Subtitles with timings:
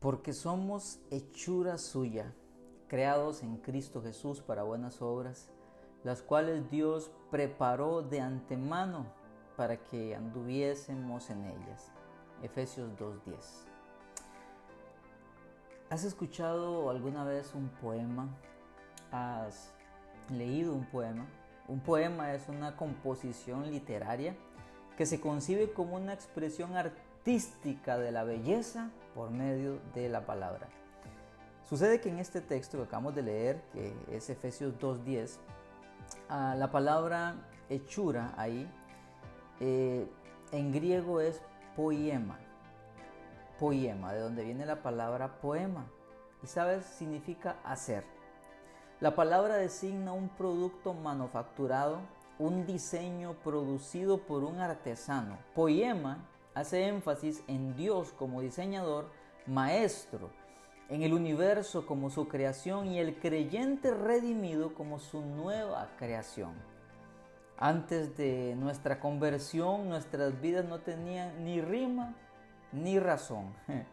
[0.00, 2.32] Porque somos hechura suya,
[2.86, 5.50] creados en Cristo Jesús para buenas obras,
[6.04, 9.06] las cuales Dios preparó de antemano
[9.56, 11.90] para que anduviésemos en ellas.
[12.44, 13.66] Efesios 2.10.
[15.90, 18.28] ¿Has escuchado alguna vez un poema?
[19.10, 19.72] ¿Has
[20.30, 21.26] leído un poema?
[21.66, 24.36] Un poema es una composición literaria
[24.96, 30.66] que se concibe como una expresión artística de la belleza por medio de la palabra.
[31.68, 35.36] Sucede que en este texto que acabamos de leer, que es Efesios 2.10,
[36.30, 37.34] ah, la palabra
[37.68, 38.66] hechura ahí
[39.60, 40.08] eh,
[40.52, 41.42] en griego es
[41.76, 42.38] poema.
[43.58, 45.86] Poema, de donde viene la palabra poema.
[46.42, 48.04] Y sabes, significa hacer.
[49.00, 52.00] La palabra designa un producto manufacturado,
[52.38, 55.36] un diseño producido por un artesano.
[55.54, 56.24] Poema
[56.58, 59.06] hace énfasis en Dios como diseñador,
[59.46, 60.30] maestro,
[60.88, 66.52] en el universo como su creación y el creyente redimido como su nueva creación.
[67.56, 72.14] Antes de nuestra conversión, nuestras vidas no tenían ni rima
[72.72, 73.52] ni razón.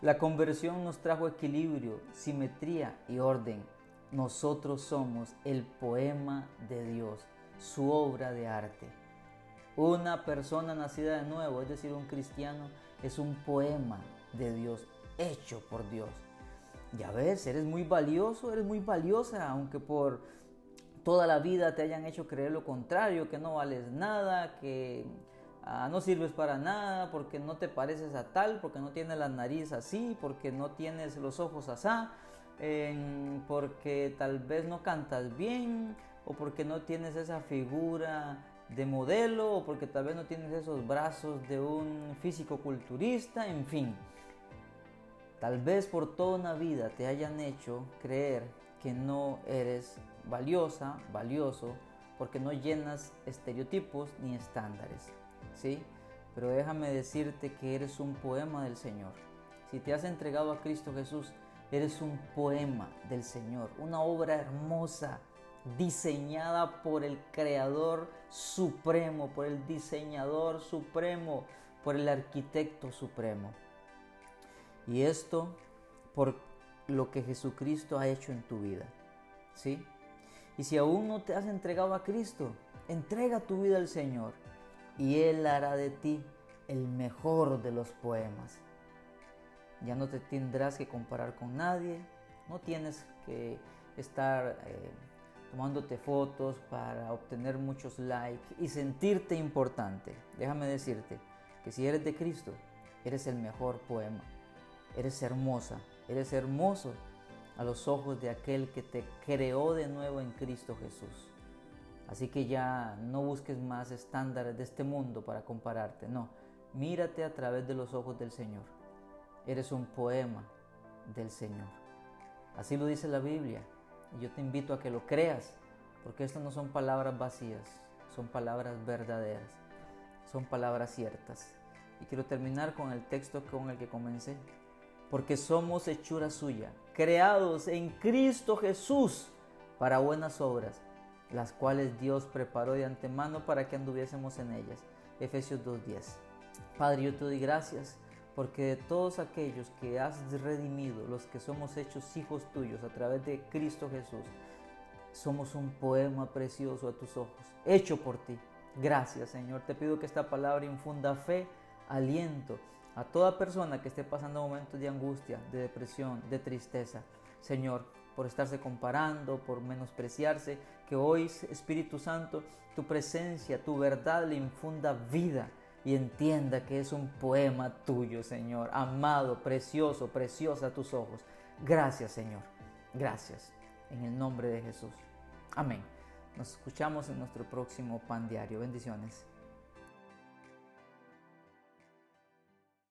[0.00, 3.64] La conversión nos trajo equilibrio, simetría y orden.
[4.10, 7.24] Nosotros somos el poema de Dios,
[7.58, 9.01] su obra de arte.
[9.76, 12.68] Una persona nacida de nuevo, es decir, un cristiano,
[13.02, 13.98] es un poema
[14.34, 16.10] de Dios, hecho por Dios.
[16.98, 20.20] Ya ves, eres muy valioso, eres muy valiosa, aunque por
[21.04, 25.06] toda la vida te hayan hecho creer lo contrario, que no vales nada, que
[25.64, 29.30] ah, no sirves para nada, porque no te pareces a tal, porque no tienes la
[29.30, 31.88] nariz así, porque no tienes los ojos así,
[33.48, 38.38] porque tal vez no cantas bien, o porque no tienes esa figura
[38.76, 43.64] de modelo, o porque tal vez no tienes esos brazos de un físico culturista, en
[43.66, 43.94] fin.
[45.40, 48.44] Tal vez por toda una vida te hayan hecho creer
[48.82, 51.74] que no eres valiosa, valioso,
[52.18, 55.08] porque no llenas estereotipos ni estándares.
[55.54, 55.82] ¿Sí?
[56.34, 59.12] Pero déjame decirte que eres un poema del Señor.
[59.70, 61.32] Si te has entregado a Cristo Jesús,
[61.70, 65.20] eres un poema del Señor, una obra hermosa,
[65.78, 71.44] diseñada por el Creador Supremo, por el diseñador supremo,
[71.84, 73.52] por el arquitecto supremo.
[74.86, 75.54] Y esto
[76.14, 76.36] por
[76.88, 78.86] lo que Jesucristo ha hecho en tu vida.
[79.54, 79.84] ¿Sí?
[80.58, 82.52] Y si aún no te has entregado a Cristo,
[82.88, 84.32] entrega tu vida al Señor
[84.98, 86.22] y Él hará de ti
[86.68, 88.58] el mejor de los poemas.
[89.84, 92.00] Ya no te tendrás que comparar con nadie,
[92.48, 93.58] no tienes que
[93.96, 94.90] estar eh,
[95.52, 100.14] tomándote fotos para obtener muchos likes y sentirte importante.
[100.38, 101.18] Déjame decirte
[101.62, 102.52] que si eres de Cristo,
[103.04, 104.24] eres el mejor poema.
[104.96, 106.92] Eres hermosa, eres hermoso
[107.58, 111.28] a los ojos de aquel que te creó de nuevo en Cristo Jesús.
[112.08, 116.28] Así que ya no busques más estándares de este mundo para compararte, no,
[116.72, 118.64] mírate a través de los ojos del Señor.
[119.46, 120.44] Eres un poema
[121.14, 121.68] del Señor.
[122.56, 123.62] Así lo dice la Biblia
[124.16, 125.52] y yo te invito a que lo creas,
[126.04, 127.62] porque estas no son palabras vacías,
[128.14, 129.50] son palabras verdaderas,
[130.30, 131.54] son palabras ciertas.
[132.00, 134.36] Y quiero terminar con el texto con el que comencé
[135.12, 139.28] porque somos hechura suya, creados en Cristo Jesús
[139.78, 140.80] para buenas obras,
[141.30, 144.78] las cuales Dios preparó de antemano para que anduviésemos en ellas.
[145.20, 146.14] Efesios 2.10.
[146.78, 147.98] Padre, yo te doy gracias
[148.34, 153.24] porque de todos aquellos que has redimido, los que somos hechos hijos tuyos a través
[153.26, 154.24] de Cristo Jesús,
[155.12, 158.38] somos un poema precioso a tus ojos, hecho por ti.
[158.80, 159.60] Gracias, Señor.
[159.66, 161.46] Te pido que esta palabra infunda fe,
[161.88, 162.58] aliento
[162.96, 167.02] a toda persona que esté pasando momentos de angustia, de depresión, de tristeza.
[167.40, 167.84] Señor,
[168.16, 172.42] por estarse comparando, por menospreciarse, que hoy, Espíritu Santo,
[172.74, 175.50] tu presencia, tu verdad le infunda vida
[175.84, 181.20] y entienda que es un poema tuyo, Señor, amado, precioso, preciosa a tus ojos.
[181.64, 182.42] Gracias, Señor.
[182.94, 183.52] Gracias.
[183.90, 184.92] En el nombre de Jesús.
[185.54, 185.82] Amén.
[186.36, 188.60] Nos escuchamos en nuestro próximo pan diario.
[188.60, 189.26] Bendiciones.